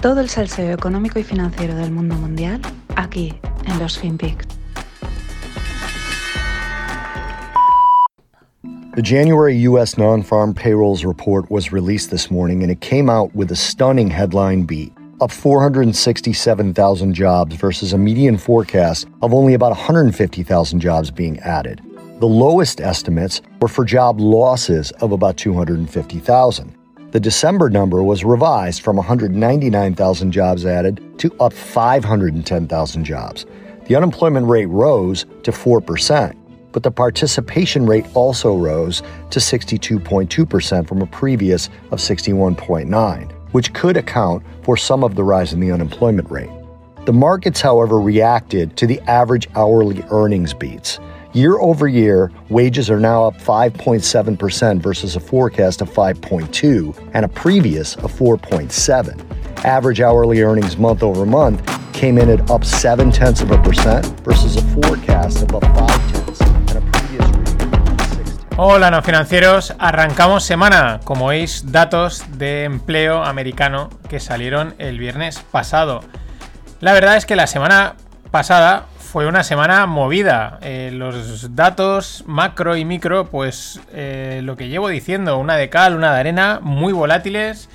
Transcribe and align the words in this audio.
Todo 0.00 0.20
el 0.20 0.28
salseo 0.28 0.72
económico 0.72 1.18
y 1.18 1.24
financiero 1.24 1.74
del 1.74 1.90
mundo 1.90 2.14
mundial 2.14 2.60
aquí 2.94 3.34
en 3.66 3.78
los 3.80 3.98
FinPix. 3.98 4.46
The 8.94 9.02
January 9.02 9.56
U.S. 9.66 9.98
non 9.98 10.22
farm 10.22 10.54
payrolls 10.54 11.04
report 11.04 11.50
was 11.50 11.72
released 11.72 12.10
this 12.10 12.30
morning 12.30 12.62
and 12.62 12.70
it 12.70 12.80
came 12.80 13.10
out 13.10 13.34
with 13.34 13.50
a 13.50 13.56
stunning 13.56 14.08
headline 14.08 14.64
beat 14.64 14.92
up 15.20 15.32
467,000 15.32 17.12
jobs 17.12 17.56
versus 17.56 17.92
a 17.92 17.98
median 17.98 18.38
forecast 18.38 19.08
of 19.20 19.34
only 19.34 19.54
about 19.54 19.70
150,000 19.70 20.78
jobs 20.80 21.10
being 21.10 21.40
added. 21.40 21.80
The 22.20 22.28
lowest 22.28 22.80
estimates 22.80 23.42
were 23.60 23.66
for 23.66 23.84
job 23.84 24.20
losses 24.20 24.92
of 25.00 25.10
about 25.10 25.36
250,000. 25.36 26.77
The 27.10 27.20
December 27.20 27.70
number 27.70 28.02
was 28.02 28.24
revised 28.24 28.82
from 28.82 28.96
199,000 28.96 30.32
jobs 30.32 30.66
added 30.66 31.00
to 31.18 31.34
up 31.40 31.52
510,000 31.52 33.04
jobs. 33.04 33.46
The 33.86 33.96
unemployment 33.96 34.46
rate 34.46 34.66
rose 34.66 35.24
to 35.42 35.50
4%, 35.50 36.36
but 36.72 36.82
the 36.82 36.90
participation 36.90 37.86
rate 37.86 38.06
also 38.14 38.56
rose 38.56 39.02
to 39.30 39.40
62.2% 39.40 40.86
from 40.86 41.02
a 41.02 41.06
previous 41.06 41.68
of 41.90 41.98
61.9 41.98 43.38
which 43.52 43.72
could 43.72 43.96
account 43.96 44.42
for 44.62 44.76
some 44.76 45.04
of 45.04 45.14
the 45.14 45.24
rise 45.24 45.52
in 45.52 45.60
the 45.60 45.72
unemployment 45.72 46.30
rate. 46.30 46.50
The 47.06 47.12
markets, 47.12 47.60
however, 47.60 47.98
reacted 47.98 48.76
to 48.76 48.86
the 48.86 49.00
average 49.02 49.48
hourly 49.54 50.04
earnings 50.10 50.52
beats. 50.52 50.98
Year 51.34 51.58
over 51.58 51.86
year, 51.86 52.32
wages 52.48 52.88
are 52.88 52.98
now 52.98 53.24
up 53.26 53.36
5.7% 53.36 54.80
versus 54.80 55.14
a 55.14 55.20
forecast 55.20 55.82
of 55.82 55.90
5.2 55.90 57.10
and 57.12 57.22
a 57.26 57.28
previous 57.28 57.96
of 57.96 58.10
4.7. 58.12 59.62
Average 59.62 60.00
hourly 60.00 60.40
earnings 60.40 60.78
month 60.78 61.02
over 61.02 61.26
month 61.26 61.60
came 61.92 62.16
in 62.16 62.30
at 62.30 62.50
up 62.50 62.64
7 62.64 63.12
tenths 63.12 63.42
of 63.42 63.50
a 63.50 63.62
percent 63.62 64.06
versus 64.24 64.56
a 64.56 64.62
forecast 64.80 65.42
of 65.42 65.54
up 65.54 65.64
5 65.64 66.12
tenths 66.12 66.40
and 66.40 66.78
a 66.78 66.80
previous 66.92 67.26
reading 67.36 67.74
of 67.74 68.00
6 68.00 68.16
tenths. 68.16 68.56
Hola, 68.56 68.90
no 68.90 69.02
financieros. 69.02 69.74
Arrancamos 69.78 70.44
semana. 70.44 71.00
Como 71.04 71.26
veis, 71.26 71.70
datos 71.70 72.24
de 72.38 72.64
empleo 72.64 73.22
americano 73.22 73.90
que 74.08 74.18
salieron 74.18 74.74
el 74.78 74.98
viernes 74.98 75.40
pasado. 75.40 76.00
La 76.80 76.94
verdad 76.94 77.18
es 77.18 77.26
que 77.26 77.36
la 77.36 77.46
semana 77.46 77.96
pasada 78.30 78.86
fue 79.08 79.26
una 79.26 79.42
semana 79.42 79.86
movida. 79.86 80.58
Eh, 80.60 80.90
los 80.92 81.56
datos 81.56 82.24
macro 82.26 82.76
y 82.76 82.84
micro, 82.84 83.24
pues 83.30 83.80
eh, 83.90 84.42
lo 84.44 84.54
que 84.56 84.68
llevo 84.68 84.90
diciendo, 84.90 85.38
una 85.38 85.56
de 85.56 85.70
cal, 85.70 85.96
una 85.96 86.12
de 86.12 86.20
arena, 86.20 86.60
muy 86.62 86.92
volátiles. 86.92 87.70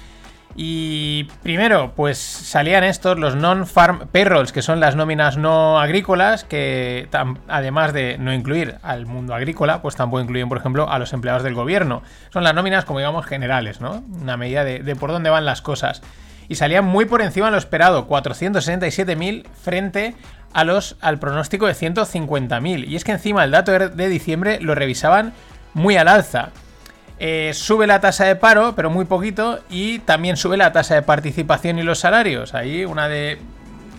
Y 0.55 1.23
primero, 1.41 1.93
pues 1.95 2.19
salían 2.19 2.83
estos, 2.83 3.17
los 3.17 3.35
non-farm 3.35 4.09
payrolls, 4.11 4.51
que 4.51 4.61
son 4.61 4.79
las 4.79 4.95
nóminas 4.95 5.35
no 5.35 5.79
agrícolas, 5.79 6.43
que 6.43 7.09
además 7.47 7.93
de 7.93 8.19
no 8.19 8.31
incluir 8.31 8.75
al 8.83 9.07
mundo 9.07 9.33
agrícola, 9.33 9.81
pues 9.81 9.95
tampoco 9.95 10.21
incluyen, 10.21 10.49
por 10.49 10.59
ejemplo, 10.59 10.87
a 10.87 10.99
los 10.99 11.13
empleados 11.13 11.41
del 11.41 11.55
gobierno. 11.55 12.03
Son 12.31 12.43
las 12.43 12.53
nóminas, 12.53 12.85
como 12.85 12.99
digamos, 12.99 13.25
generales, 13.25 13.81
¿no? 13.81 14.03
Una 14.21 14.37
medida 14.37 14.63
de, 14.63 14.83
de 14.83 14.95
por 14.95 15.09
dónde 15.09 15.31
van 15.31 15.45
las 15.45 15.63
cosas. 15.63 16.03
Y 16.47 16.55
salían 16.55 16.85
muy 16.85 17.05
por 17.05 17.23
encima 17.23 17.47
de 17.47 17.53
lo 17.53 17.57
esperado, 17.57 18.07
467.000 18.07 19.47
frente 19.47 20.15
a 20.53 20.63
los, 20.63 20.95
al 21.01 21.19
pronóstico 21.19 21.67
de 21.67 21.73
150.000. 21.73 22.87
Y 22.87 22.95
es 22.95 23.03
que 23.03 23.11
encima 23.11 23.43
el 23.43 23.51
dato 23.51 23.71
de 23.71 23.89
de 23.89 24.09
diciembre 24.09 24.59
lo 24.61 24.75
revisaban 24.75 25.33
muy 25.73 25.97
al 25.97 26.07
alza. 26.07 26.49
Eh, 27.19 27.51
sube 27.53 27.87
la 27.87 28.01
tasa 28.01 28.25
de 28.25 28.35
paro, 28.35 28.75
pero 28.75 28.89
muy 28.89 29.05
poquito, 29.05 29.59
y 29.69 29.99
también 29.99 30.35
sube 30.35 30.57
la 30.57 30.71
tasa 30.71 30.95
de 30.95 31.03
participación 31.03 31.79
y 31.79 31.83
los 31.83 31.99
salarios. 31.99 32.53
Ahí 32.53 32.85
una 32.85 33.07
de... 33.07 33.37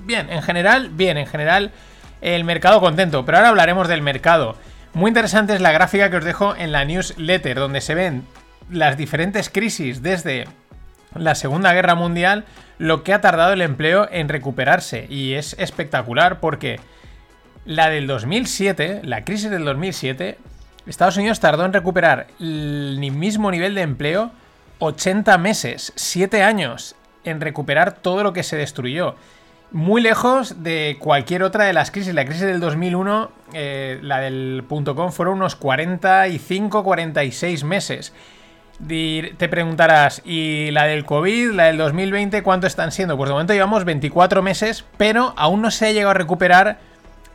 Bien, 0.04 0.30
en 0.30 0.42
general, 0.42 0.90
bien, 0.90 1.16
en 1.16 1.26
general 1.26 1.72
el 2.20 2.44
mercado 2.44 2.80
contento, 2.80 3.24
pero 3.24 3.38
ahora 3.38 3.50
hablaremos 3.50 3.88
del 3.88 4.02
mercado. 4.02 4.56
Muy 4.92 5.08
interesante 5.08 5.54
es 5.54 5.60
la 5.60 5.72
gráfica 5.72 6.10
que 6.10 6.18
os 6.18 6.24
dejo 6.24 6.54
en 6.56 6.72
la 6.72 6.84
newsletter, 6.84 7.58
donde 7.58 7.80
se 7.80 7.94
ven 7.94 8.24
las 8.70 8.96
diferentes 8.96 9.50
crisis 9.50 10.02
desde 10.02 10.46
la 11.14 11.34
Segunda 11.34 11.72
Guerra 11.72 11.94
Mundial, 11.94 12.44
lo 12.78 13.02
que 13.02 13.12
ha 13.12 13.20
tardado 13.20 13.52
el 13.52 13.62
empleo 13.62 14.08
en 14.10 14.28
recuperarse. 14.28 15.06
Y 15.08 15.34
es 15.34 15.54
espectacular 15.58 16.40
porque 16.40 16.80
la 17.64 17.88
del 17.88 18.06
2007, 18.06 19.00
la 19.04 19.24
crisis 19.24 19.50
del 19.50 19.64
2007, 19.64 20.38
Estados 20.86 21.16
Unidos 21.16 21.40
tardó 21.40 21.64
en 21.64 21.72
recuperar 21.72 22.26
el 22.38 22.98
mismo 23.10 23.50
nivel 23.50 23.74
de 23.74 23.82
empleo 23.82 24.32
80 24.80 25.38
meses, 25.38 25.92
7 25.96 26.42
años 26.42 26.94
en 27.24 27.40
recuperar 27.40 27.94
todo 27.94 28.22
lo 28.22 28.32
que 28.32 28.42
se 28.42 28.56
destruyó. 28.56 29.14
Muy 29.72 30.02
lejos 30.02 30.62
de 30.62 30.98
cualquier 31.00 31.42
otra 31.42 31.64
de 31.64 31.72
las 31.72 31.90
crisis. 31.90 32.14
La 32.14 32.26
crisis 32.26 32.44
del 32.44 32.60
2001, 32.60 33.30
eh, 33.54 33.98
la 34.02 34.20
del 34.20 34.62
.com, 34.68 35.10
fueron 35.10 35.36
unos 35.36 35.58
45-46 35.58 37.64
meses. 37.64 38.12
Te 38.78 39.48
preguntarás, 39.48 40.20
¿y 40.24 40.70
la 40.72 40.84
del 40.84 41.04
COVID, 41.04 41.52
la 41.52 41.64
del 41.64 41.78
2020, 41.78 42.42
cuánto 42.42 42.66
están 42.66 42.90
siendo? 42.90 43.16
Pues 43.16 43.28
de 43.28 43.32
momento 43.32 43.52
llevamos 43.52 43.84
24 43.84 44.42
meses, 44.42 44.84
pero 44.96 45.32
aún 45.36 45.62
no 45.62 45.70
se 45.70 45.86
ha 45.86 45.92
llegado 45.92 46.10
a 46.10 46.14
recuperar 46.14 46.78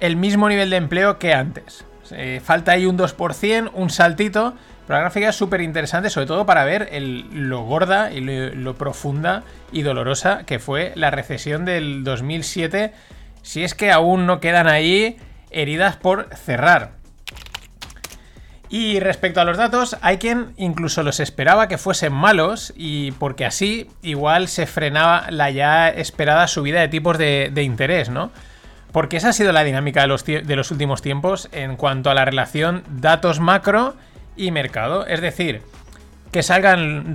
el 0.02 0.18
mismo 0.18 0.50
nivel 0.50 0.70
de 0.70 0.76
empleo 0.76 1.18
que 1.18 1.34
antes. 1.34 1.86
Eh, 2.12 2.42
falta 2.44 2.74
ahí 2.74 2.86
un 2.86 2.98
2%, 2.98 3.72
un 3.74 3.90
saltito, 3.90 4.54
pero 4.86 4.98
la 4.98 5.02
gráfica 5.02 5.30
es 5.30 5.36
súper 5.36 5.62
interesante, 5.62 6.10
sobre 6.10 6.28
todo 6.28 6.46
para 6.46 6.66
ver 6.66 6.90
lo 7.02 7.64
gorda 7.64 8.12
y 8.12 8.20
lo, 8.20 8.54
lo 8.54 8.76
profunda 8.76 9.44
y 9.72 9.84
dolorosa 9.84 10.44
que 10.46 10.60
fue 10.60 10.92
la 10.96 11.10
recesión 11.10 11.64
del 11.64 12.04
2007, 12.04 12.94
si 13.44 13.64
es 13.64 13.76
que 13.76 13.92
aún 13.92 14.26
no 14.26 14.42
quedan 14.42 14.68
ahí 14.68 15.18
heridas 15.52 15.96
por 15.96 16.36
cerrar. 16.36 16.99
Y 18.70 19.00
respecto 19.00 19.42
a 19.42 19.46
los 19.46 19.58
datos, 19.58 19.98
hay 20.02 20.18
quien 20.18 20.54
incluso 20.58 21.02
los 21.02 21.20
esperaba 21.20 21.68
que 21.68 21.80
fuesen 21.80 22.14
malos 22.14 22.72
y 22.76 23.12
porque 23.14 23.46
así 23.46 23.90
igual 24.04 24.48
se 24.48 24.68
frenaba 24.68 25.26
la 25.32 25.50
ya 25.50 25.90
esperada 25.90 26.48
subida 26.48 26.80
de 26.80 26.88
tipos 26.88 27.18
de, 27.18 27.52
interés, 27.64 28.10
¿no? 28.10 28.32
Porque 28.92 29.18
esa 29.18 29.30
ha 29.30 29.34
sido 29.34 29.52
la 29.54 29.64
dinámica 29.64 30.02
de 30.02 30.56
los, 30.56 30.72
últimos 30.72 31.02
tiempos 31.02 31.50
en 31.52 31.78
cuanto 31.78 32.12
a 32.12 32.14
la 32.14 32.26
relación 32.26 32.84
datos 32.90 33.40
macro 33.40 33.96
y 34.36 34.52
mercado. 34.52 35.06
Es 35.08 35.22
decir, 35.22 35.62
que 36.32 36.44
salgan 36.44 37.12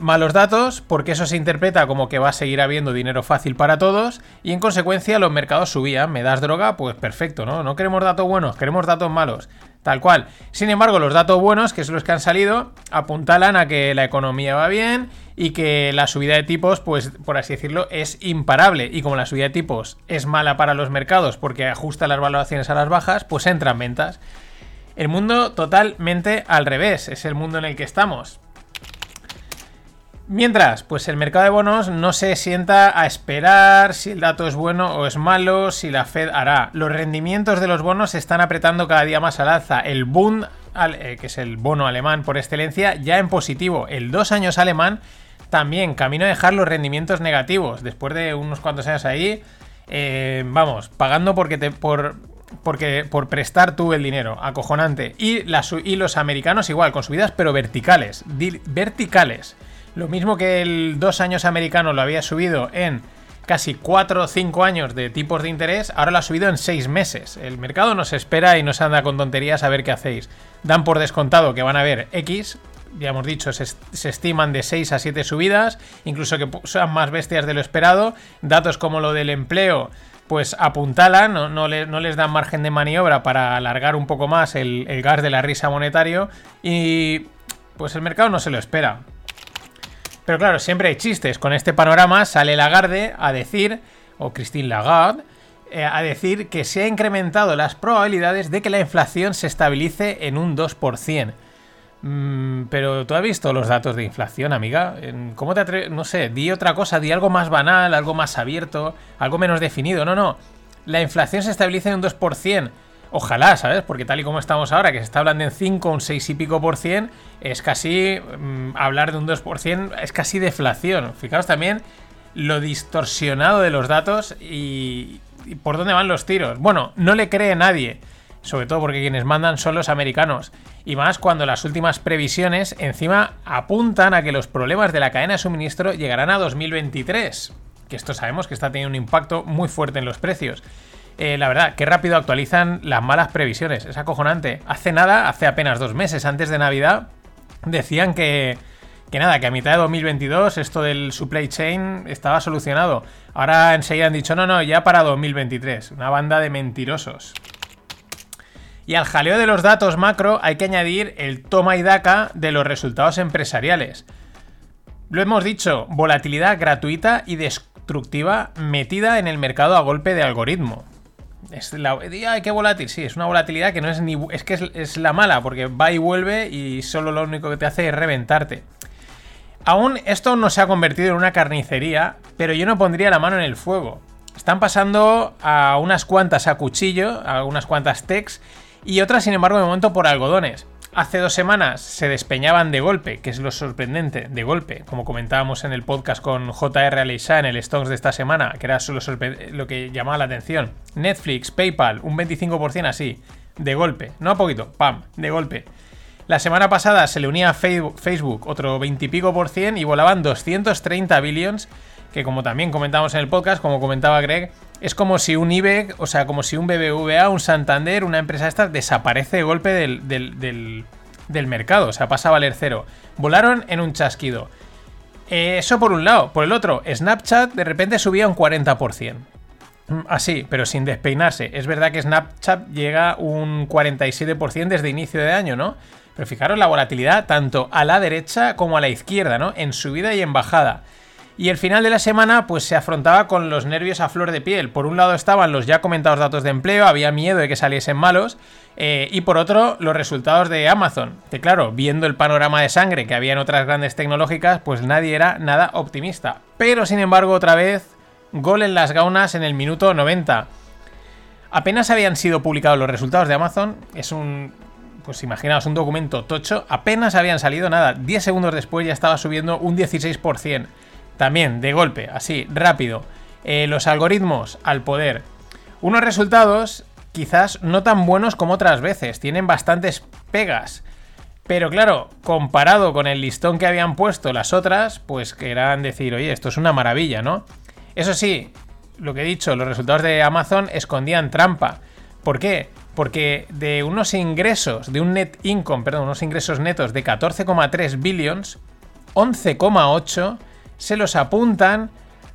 malos 0.00 0.32
datos 0.32 0.80
porque 0.80 1.12
eso 1.12 1.26
se 1.26 1.36
interpreta 1.36 1.86
como 1.86 2.08
que 2.08 2.18
va 2.18 2.30
a 2.30 2.32
seguir 2.32 2.60
habiendo 2.60 2.92
dinero 2.92 3.22
fácil 3.22 3.54
para 3.54 3.78
todos 3.78 4.20
y 4.42 4.52
en 4.52 4.58
consecuencia 4.58 5.20
los 5.20 5.30
mercados 5.30 5.70
subían. 5.70 6.10
Me 6.10 6.24
das 6.24 6.40
droga, 6.40 6.76
pues 6.76 6.96
perfecto, 6.96 7.46
¿no? 7.46 7.62
No 7.62 7.76
queremos 7.76 8.02
datos 8.02 8.26
buenos, 8.26 8.56
queremos 8.56 8.84
datos 8.84 9.10
malos. 9.10 9.48
Tal 9.82 10.00
cual. 10.00 10.26
Sin 10.50 10.70
embargo, 10.70 10.98
los 10.98 11.14
datos 11.14 11.40
buenos, 11.40 11.72
que 11.72 11.84
son 11.84 11.94
los 11.94 12.04
que 12.04 12.12
han 12.12 12.20
salido, 12.20 12.72
apuntalan 12.90 13.56
a 13.56 13.68
que 13.68 13.94
la 13.94 14.04
economía 14.04 14.54
va 14.54 14.68
bien 14.68 15.08
y 15.36 15.50
que 15.50 15.92
la 15.94 16.06
subida 16.06 16.34
de 16.34 16.42
tipos, 16.42 16.80
pues 16.80 17.12
por 17.24 17.38
así 17.38 17.54
decirlo, 17.54 17.88
es 17.90 18.18
imparable. 18.20 18.90
Y 18.92 19.02
como 19.02 19.16
la 19.16 19.24
subida 19.24 19.44
de 19.44 19.50
tipos 19.50 19.96
es 20.08 20.26
mala 20.26 20.56
para 20.56 20.74
los 20.74 20.90
mercados 20.90 21.36
porque 21.36 21.66
ajusta 21.66 22.08
las 22.08 22.20
valoraciones 22.20 22.68
a 22.70 22.74
las 22.74 22.88
bajas, 22.88 23.24
pues 23.24 23.46
entran 23.46 23.78
ventas. 23.78 24.20
El 24.96 25.06
mundo 25.06 25.52
totalmente 25.52 26.44
al 26.48 26.66
revés, 26.66 27.08
es 27.08 27.24
el 27.24 27.36
mundo 27.36 27.58
en 27.58 27.64
el 27.64 27.76
que 27.76 27.84
estamos. 27.84 28.40
Mientras, 30.30 30.82
pues 30.82 31.08
el 31.08 31.16
mercado 31.16 31.44
de 31.44 31.50
bonos 31.50 31.88
no 31.88 32.12
se 32.12 32.36
sienta 32.36 33.00
a 33.00 33.06
esperar 33.06 33.94
si 33.94 34.10
el 34.10 34.20
dato 34.20 34.46
es 34.46 34.54
bueno 34.54 34.94
o 34.94 35.06
es 35.06 35.16
malo, 35.16 35.70
si 35.70 35.90
la 35.90 36.04
Fed 36.04 36.28
hará. 36.28 36.68
Los 36.74 36.92
rendimientos 36.92 37.60
de 37.60 37.66
los 37.66 37.80
bonos 37.80 38.10
se 38.10 38.18
están 38.18 38.42
apretando 38.42 38.86
cada 38.86 39.06
día 39.06 39.20
más 39.20 39.40
al 39.40 39.48
alza. 39.48 39.80
El 39.80 40.04
Bund, 40.04 40.46
eh, 40.76 41.16
que 41.18 41.28
es 41.28 41.38
el 41.38 41.56
bono 41.56 41.86
alemán 41.86 42.24
por 42.24 42.36
excelencia, 42.36 42.94
ya 42.96 43.16
en 43.16 43.30
positivo. 43.30 43.88
El 43.88 44.10
dos 44.10 44.30
años 44.30 44.58
alemán 44.58 45.00
también 45.48 45.94
camino 45.94 46.26
a 46.26 46.28
dejar 46.28 46.52
los 46.52 46.68
rendimientos 46.68 47.22
negativos. 47.22 47.82
Después 47.82 48.12
de 48.12 48.34
unos 48.34 48.60
cuantos 48.60 48.86
años 48.86 49.06
ahí, 49.06 49.42
eh, 49.88 50.44
vamos, 50.46 50.90
pagando 50.90 51.34
porque 51.34 51.56
te, 51.56 51.70
por, 51.70 52.16
porque, 52.62 53.06
por 53.10 53.30
prestar 53.30 53.76
tú 53.76 53.94
el 53.94 54.02
dinero. 54.02 54.36
Acojonante. 54.42 55.14
Y, 55.16 55.44
las, 55.44 55.72
y 55.72 55.96
los 55.96 56.18
americanos 56.18 56.68
igual, 56.68 56.92
con 56.92 57.02
subidas 57.02 57.32
pero 57.32 57.54
verticales. 57.54 58.24
Verticales. 58.26 59.56
Lo 59.98 60.06
mismo 60.06 60.36
que 60.36 60.62
el 60.62 61.00
dos 61.00 61.20
años 61.20 61.44
americano 61.44 61.92
lo 61.92 62.00
había 62.02 62.22
subido 62.22 62.70
en 62.72 63.02
casi 63.46 63.74
4 63.74 64.22
o 64.22 64.28
5 64.28 64.62
años 64.62 64.94
de 64.94 65.10
tipos 65.10 65.42
de 65.42 65.48
interés, 65.48 65.92
ahora 65.96 66.12
lo 66.12 66.18
ha 66.18 66.22
subido 66.22 66.48
en 66.48 66.56
6 66.56 66.86
meses. 66.86 67.36
El 67.36 67.58
mercado 67.58 67.96
nos 67.96 68.12
espera 68.12 68.58
y 68.58 68.62
nos 68.62 68.80
anda 68.80 69.02
con 69.02 69.16
tonterías 69.16 69.64
a 69.64 69.68
ver 69.68 69.82
qué 69.82 69.90
hacéis. 69.90 70.30
Dan 70.62 70.84
por 70.84 71.00
descontado 71.00 71.52
que 71.52 71.64
van 71.64 71.74
a 71.76 71.80
haber 71.80 72.06
X, 72.12 72.58
ya 73.00 73.08
hemos 73.08 73.26
dicho, 73.26 73.52
se, 73.52 73.64
estiman 74.08 74.52
de 74.52 74.62
6 74.62 74.92
a 74.92 75.00
7 75.00 75.24
subidas, 75.24 75.80
incluso 76.04 76.38
que 76.38 76.48
sean 76.62 76.92
más 76.92 77.10
bestias 77.10 77.44
de 77.44 77.54
lo 77.54 77.60
esperado. 77.60 78.14
Datos 78.40 78.78
como 78.78 79.00
lo 79.00 79.12
del 79.12 79.30
empleo, 79.30 79.90
pues 80.28 80.54
apuntalan, 80.60 81.32
no, 81.32 81.48
no 81.48 81.66
le- 81.66 81.86
no 81.86 81.98
les 81.98 82.14
dan 82.14 82.30
margen 82.30 82.62
de 82.62 82.70
maniobra 82.70 83.24
para 83.24 83.56
alargar 83.56 83.96
un 83.96 84.06
poco 84.06 84.28
más 84.28 84.54
el 84.54 84.86
gas 85.02 85.22
de 85.22 85.30
la 85.30 85.42
risa 85.42 85.70
monetario 85.70 86.28
y 86.62 87.26
pues 87.76 87.96
el 87.96 88.02
mercado 88.02 88.28
no 88.28 88.38
se 88.38 88.50
lo 88.50 88.58
espera. 88.58 89.00
Pero 90.28 90.38
claro, 90.38 90.58
siempre 90.58 90.88
hay 90.90 90.96
chistes. 90.96 91.38
Con 91.38 91.54
este 91.54 91.72
panorama 91.72 92.26
sale 92.26 92.54
Lagarde 92.54 93.14
a 93.18 93.32
decir, 93.32 93.80
o 94.18 94.34
Christine 94.34 94.68
Lagarde, 94.68 95.22
eh, 95.70 95.86
a 95.86 96.02
decir 96.02 96.48
que 96.48 96.64
se 96.64 96.82
ha 96.82 96.86
incrementado 96.86 97.56
las 97.56 97.74
probabilidades 97.74 98.50
de 98.50 98.60
que 98.60 98.68
la 98.68 98.78
inflación 98.78 99.32
se 99.32 99.46
estabilice 99.46 100.26
en 100.26 100.36
un 100.36 100.54
2%. 100.54 101.32
Mm, 102.02 102.64
pero 102.64 103.06
tú 103.06 103.14
has 103.14 103.22
visto 103.22 103.54
los 103.54 103.68
datos 103.68 103.96
de 103.96 104.04
inflación, 104.04 104.52
amiga. 104.52 104.96
¿Cómo 105.34 105.54
te 105.54 105.60
atreves? 105.60 105.90
No 105.90 106.04
sé, 106.04 106.28
di 106.28 106.50
otra 106.50 106.74
cosa, 106.74 107.00
di 107.00 107.10
algo 107.10 107.30
más 107.30 107.48
banal, 107.48 107.94
algo 107.94 108.12
más 108.12 108.36
abierto, 108.36 108.94
algo 109.18 109.38
menos 109.38 109.60
definido. 109.60 110.04
No, 110.04 110.14
no. 110.14 110.36
La 110.84 111.00
inflación 111.00 111.42
se 111.42 111.50
estabiliza 111.50 111.88
en 111.88 111.94
un 111.94 112.02
2%. 112.02 112.70
Ojalá, 113.10 113.56
¿sabes? 113.56 113.82
Porque 113.82 114.04
tal 114.04 114.20
y 114.20 114.24
como 114.24 114.38
estamos 114.38 114.72
ahora, 114.72 114.92
que 114.92 114.98
se 114.98 115.04
está 115.04 115.20
hablando 115.20 115.44
en 115.44 115.50
5, 115.50 115.90
un 115.90 116.00
6 116.00 116.30
y 116.30 116.34
pico 116.34 116.60
por 116.60 116.76
cien, 116.76 117.10
es 117.40 117.62
casi 117.62 118.20
mm, 118.20 118.76
hablar 118.76 119.12
de 119.12 119.18
un 119.18 119.26
2%, 119.26 119.94
es 120.02 120.12
casi 120.12 120.38
deflación. 120.38 121.14
Fijaos 121.14 121.46
también 121.46 121.82
lo 122.34 122.60
distorsionado 122.60 123.60
de 123.60 123.70
los 123.70 123.88
datos 123.88 124.36
y, 124.40 125.20
y 125.46 125.54
por 125.54 125.76
dónde 125.78 125.92
van 125.92 126.08
los 126.08 126.26
tiros. 126.26 126.58
Bueno, 126.58 126.92
no 126.96 127.14
le 127.14 127.28
cree 127.28 127.56
nadie 127.56 128.00
sobre 128.42 128.66
todo 128.66 128.80
porque 128.80 129.00
quienes 129.00 129.24
mandan 129.24 129.58
son 129.58 129.74
los 129.74 129.88
americanos. 129.88 130.52
Y 130.84 130.96
más 130.96 131.18
cuando 131.18 131.46
las 131.46 131.64
últimas 131.64 131.98
previsiones 131.98 132.74
encima 132.78 133.34
apuntan 133.44 134.14
a 134.14 134.22
que 134.22 134.32
los 134.32 134.46
problemas 134.46 134.92
de 134.92 135.00
la 135.00 135.10
cadena 135.10 135.34
de 135.34 135.38
suministro 135.38 135.92
llegarán 135.92 136.30
a 136.30 136.38
2023. 136.38 137.52
Que 137.88 137.96
esto 137.96 138.14
sabemos 138.14 138.46
que 138.46 138.54
está 138.54 138.70
teniendo 138.70 138.90
un 138.90 139.02
impacto 139.02 139.44
muy 139.44 139.68
fuerte 139.68 139.98
en 139.98 140.04
los 140.04 140.18
precios. 140.18 140.62
Eh, 141.18 141.36
la 141.36 141.48
verdad, 141.48 141.74
qué 141.74 141.84
rápido 141.84 142.16
actualizan 142.16 142.80
las 142.84 143.02
malas 143.02 143.28
previsiones. 143.28 143.84
Es 143.84 143.96
acojonante. 143.96 144.60
Hace 144.66 144.92
nada, 144.92 145.28
hace 145.28 145.46
apenas 145.46 145.80
dos 145.80 145.92
meses 145.92 146.24
antes 146.24 146.48
de 146.48 146.58
Navidad, 146.58 147.08
decían 147.66 148.14
que, 148.14 148.56
que 149.10 149.18
nada, 149.18 149.40
que 149.40 149.48
a 149.48 149.50
mitad 149.50 149.72
de 149.72 149.78
2022 149.78 150.58
esto 150.58 150.80
del 150.80 151.12
supply 151.12 151.48
chain 151.48 152.04
estaba 152.06 152.40
solucionado. 152.40 153.02
Ahora 153.34 153.74
enseguida 153.74 154.06
han 154.06 154.12
dicho, 154.12 154.36
no, 154.36 154.46
no, 154.46 154.62
ya 154.62 154.84
para 154.84 155.02
2023. 155.02 155.90
Una 155.90 156.08
banda 156.08 156.38
de 156.38 156.50
mentirosos. 156.50 157.34
Y 158.86 158.94
al 158.94 159.04
jaleo 159.04 159.38
de 159.38 159.46
los 159.46 159.62
datos 159.62 159.96
macro 159.96 160.38
hay 160.42 160.56
que 160.56 160.66
añadir 160.66 161.14
el 161.18 161.42
toma 161.42 161.76
y 161.76 161.82
daca 161.82 162.30
de 162.34 162.52
los 162.52 162.66
resultados 162.66 163.18
empresariales. 163.18 164.06
Lo 165.10 165.20
hemos 165.20 165.42
dicho, 165.42 165.86
volatilidad 165.90 166.60
gratuita 166.60 167.24
y 167.26 167.36
destructiva 167.36 168.52
metida 168.56 169.18
en 169.18 169.26
el 169.26 169.36
mercado 169.36 169.76
a 169.76 169.80
golpe 169.80 170.14
de 170.14 170.22
algoritmo. 170.22 170.84
Es 171.50 171.72
la, 171.72 171.98
ay, 172.00 172.42
qué 172.42 172.50
volátil, 172.50 172.88
sí, 172.88 173.04
es 173.04 173.16
una 173.16 173.26
volatilidad 173.26 173.72
que 173.72 173.80
no 173.80 173.88
es 173.88 174.00
ni. 174.00 174.18
Es 174.30 174.44
que 174.44 174.54
es, 174.54 174.62
es 174.74 174.96
la 174.96 175.12
mala, 175.12 175.40
porque 175.40 175.66
va 175.66 175.92
y 175.92 175.98
vuelve 175.98 176.48
y 176.48 176.82
solo 176.82 177.12
lo 177.12 177.22
único 177.22 177.48
que 177.48 177.56
te 177.56 177.66
hace 177.66 177.88
es 177.88 177.94
reventarte. 177.94 178.64
Aún 179.64 179.98
esto 180.04 180.36
no 180.36 180.50
se 180.50 180.60
ha 180.60 180.66
convertido 180.66 181.10
en 181.10 181.16
una 181.16 181.32
carnicería, 181.32 182.16
pero 182.36 182.52
yo 182.52 182.66
no 182.66 182.78
pondría 182.78 183.10
la 183.10 183.18
mano 183.18 183.36
en 183.36 183.42
el 183.42 183.56
fuego. 183.56 184.00
Están 184.36 184.60
pasando 184.60 185.36
a 185.42 185.78
unas 185.78 186.04
cuantas 186.04 186.46
a 186.46 186.56
cuchillo, 186.56 187.20
a 187.26 187.44
unas 187.44 187.66
cuantas 187.66 188.04
techs, 188.04 188.40
y 188.84 189.00
otras, 189.00 189.24
sin 189.24 189.34
embargo, 189.34 189.58
de 189.58 189.64
momento 189.64 189.92
por 189.92 190.06
algodones. 190.06 190.66
Hace 190.94 191.18
dos 191.18 191.34
semanas 191.34 191.82
se 191.82 192.08
despeñaban 192.08 192.72
de 192.72 192.80
golpe, 192.80 193.18
que 193.18 193.30
es 193.30 193.38
lo 193.38 193.50
sorprendente, 193.50 194.26
de 194.30 194.42
golpe, 194.42 194.84
como 194.86 195.04
comentábamos 195.04 195.64
en 195.64 195.72
el 195.72 195.82
podcast 195.82 196.22
con 196.22 196.50
JR 196.50 196.98
Aleisha 196.98 197.38
en 197.38 197.44
el 197.44 197.62
Stocks 197.62 197.90
de 197.90 197.94
esta 197.94 198.10
semana, 198.10 198.54
que 198.58 198.66
era 198.66 198.80
solo 198.80 199.00
lo 199.52 199.66
que 199.66 199.90
llamaba 199.92 200.18
la 200.18 200.24
atención. 200.24 200.72
Netflix, 200.94 201.50
PayPal, 201.50 202.00
un 202.02 202.16
25% 202.16 202.86
así, 202.86 203.22
de 203.58 203.74
golpe, 203.74 204.12
no 204.18 204.30
a 204.30 204.36
poquito, 204.36 204.72
pam, 204.72 205.02
de 205.16 205.30
golpe. 205.30 205.64
La 206.26 206.38
semana 206.38 206.68
pasada 206.68 207.06
se 207.06 207.20
le 207.20 207.28
unía 207.28 207.50
a 207.50 207.54
Facebook 207.54 208.46
otro 208.46 208.78
20 208.78 209.04
y 209.04 209.08
pico 209.08 209.32
por 209.32 209.50
cien 209.50 209.78
y 209.78 209.84
volaban 209.84 210.22
230 210.22 211.20
billions, 211.20 211.68
que 212.12 212.24
como 212.24 212.42
también 212.42 212.70
comentamos 212.70 213.14
en 213.14 213.20
el 213.20 213.28
podcast, 213.28 213.60
como 213.60 213.80
comentaba 213.80 214.20
Greg, 214.20 214.50
es 214.80 214.94
como 214.94 215.18
si 215.18 215.36
un 215.36 215.50
IBEC, 215.50 215.94
o 215.98 216.06
sea, 216.06 216.26
como 216.26 216.42
si 216.42 216.56
un 216.56 216.66
BBVA, 216.66 217.28
un 217.28 217.40
Santander, 217.40 218.04
una 218.04 218.18
empresa 218.18 218.48
esta, 218.48 218.68
desaparece 218.68 219.38
de 219.38 219.42
golpe 219.42 219.70
del, 219.70 220.84
mercado, 221.46 221.88
o 221.88 221.92
sea, 221.92 222.08
pasa 222.08 222.28
a 222.28 222.32
valer 222.32 222.54
cero. 222.54 222.86
Volaron 223.16 223.64
en 223.68 223.80
un 223.80 223.92
chasquido. 223.92 224.48
Eh, 225.30 225.58
eso 225.58 225.78
por 225.78 225.92
un 225.92 226.04
lado. 226.04 226.32
Por 226.32 226.44
el 226.44 226.52
otro, 226.52 226.82
Snapchat 226.86 227.52
de 227.52 227.64
repente 227.64 227.98
subía 227.98 228.28
un 228.28 228.34
40%. 228.34 229.14
Mm, 229.88 230.00
así, 230.08 230.46
pero 230.48 230.64
sin 230.64 230.84
despeinarse. 230.84 231.50
Es 231.54 231.66
verdad 231.66 231.90
que 231.92 232.02
Snapchat 232.02 232.68
llega 232.68 233.16
un 233.16 233.68
47% 233.68 234.68
desde 234.68 234.88
inicio 234.88 235.20
de 235.20 235.32
año, 235.32 235.56
¿no? 235.56 235.76
Pero 236.14 236.26
fijaros 236.26 236.58
la 236.58 236.66
volatilidad 236.66 237.26
tanto 237.26 237.68
a 237.72 237.84
la 237.84 238.00
derecha 238.00 238.56
como 238.56 238.76
a 238.76 238.80
la 238.80 238.88
izquierda, 238.88 239.38
¿no? 239.38 239.52
En 239.56 239.72
subida 239.72 240.14
y 240.14 240.22
en 240.22 240.32
bajada. 240.32 240.82
Y 241.38 241.50
el 241.50 241.56
final 241.56 241.84
de 241.84 241.90
la 241.90 242.00
semana 242.00 242.48
pues 242.48 242.64
se 242.64 242.74
afrontaba 242.74 243.28
con 243.28 243.48
los 243.48 243.64
nervios 243.64 244.00
a 244.00 244.08
flor 244.08 244.32
de 244.32 244.40
piel. 244.40 244.70
Por 244.70 244.86
un 244.86 244.96
lado 244.96 245.14
estaban 245.14 245.52
los 245.52 245.66
ya 245.66 245.80
comentados 245.80 246.18
datos 246.18 246.42
de 246.42 246.50
empleo, 246.50 246.84
había 246.84 247.12
miedo 247.12 247.38
de 247.38 247.46
que 247.46 247.54
saliesen 247.54 247.96
malos. 247.96 248.38
Eh, 248.76 249.08
y 249.12 249.20
por 249.20 249.38
otro, 249.38 249.76
los 249.78 249.94
resultados 249.94 250.48
de 250.48 250.68
Amazon. 250.68 251.12
Que 251.30 251.40
claro, 251.40 251.70
viendo 251.70 252.08
el 252.08 252.16
panorama 252.16 252.60
de 252.60 252.68
sangre 252.68 253.06
que 253.06 253.14
había 253.14 253.34
en 253.34 253.38
otras 253.38 253.66
grandes 253.66 253.94
tecnológicas, 253.94 254.60
pues 254.64 254.82
nadie 254.82 255.14
era 255.14 255.38
nada 255.38 255.70
optimista. 255.74 256.38
Pero 256.56 256.86
sin 256.86 256.98
embargo, 256.98 257.32
otra 257.34 257.54
vez, 257.54 257.88
gol 258.32 258.62
en 258.62 258.74
las 258.74 258.90
gaunas 258.90 259.36
en 259.36 259.44
el 259.44 259.54
minuto 259.54 259.94
90. 259.94 260.48
Apenas 261.52 261.90
habían 261.90 262.16
sido 262.16 262.42
publicados 262.42 262.80
los 262.80 262.90
resultados 262.90 263.28
de 263.28 263.34
Amazon, 263.34 263.76
es 263.94 264.10
un 264.10 264.52
pues 265.04 265.22
imaginaos 265.22 265.64
un 265.64 265.72
documento 265.72 266.24
tocho, 266.24 266.66
apenas 266.68 267.14
habían 267.14 267.38
salido 267.38 267.70
nada, 267.70 267.94
10 267.94 268.22
segundos 268.22 268.54
después 268.54 268.86
ya 268.86 268.92
estaba 268.92 269.16
subiendo 269.16 269.56
un 269.56 269.74
16%. 269.74 270.66
También, 271.18 271.60
de 271.60 271.74
golpe, 271.74 272.08
así, 272.10 272.46
rápido. 272.50 273.04
Eh, 273.44 273.66
los 273.68 273.86
algoritmos 273.86 274.58
al 274.62 274.82
poder. 274.82 275.22
Unos 275.82 276.00
resultados 276.00 276.84
quizás 277.12 277.62
no 277.62 277.82
tan 277.82 278.06
buenos 278.06 278.36
como 278.36 278.54
otras 278.54 278.80
veces, 278.80 279.20
tienen 279.20 279.46
bastantes 279.46 280.04
pegas. 280.30 280.84
Pero 281.46 281.70
claro, 281.70 282.10
comparado 282.22 282.92
con 282.92 283.06
el 283.06 283.20
listón 283.20 283.58
que 283.58 283.66
habían 283.66 283.96
puesto 283.96 284.32
las 284.32 284.52
otras, 284.52 285.00
pues 285.00 285.34
querrán 285.34 285.82
decir, 285.82 286.14
oye, 286.14 286.30
esto 286.30 286.48
es 286.50 286.56
una 286.56 286.72
maravilla, 286.72 287.22
¿no? 287.22 287.44
Eso 287.94 288.14
sí, 288.14 288.52
lo 288.98 289.14
que 289.14 289.22
he 289.22 289.24
dicho, 289.24 289.56
los 289.56 289.66
resultados 289.66 290.02
de 290.02 290.22
Amazon 290.22 290.68
escondían 290.72 291.30
trampa. 291.30 291.80
¿Por 292.22 292.38
qué? 292.38 292.68
Porque 292.94 293.46
de 293.50 293.82
unos 293.82 294.14
ingresos, 294.14 294.92
de 294.92 295.00
un 295.00 295.14
net 295.14 295.38
income, 295.42 295.84
perdón, 295.84 296.04
unos 296.04 296.22
ingresos 296.22 296.60
netos 296.60 296.92
de 296.92 297.02
14,3 297.02 298.00
billions, 298.00 298.58
11,8 299.14 300.38
se 300.78 300.96
los 300.96 301.16
apuntan 301.16 301.90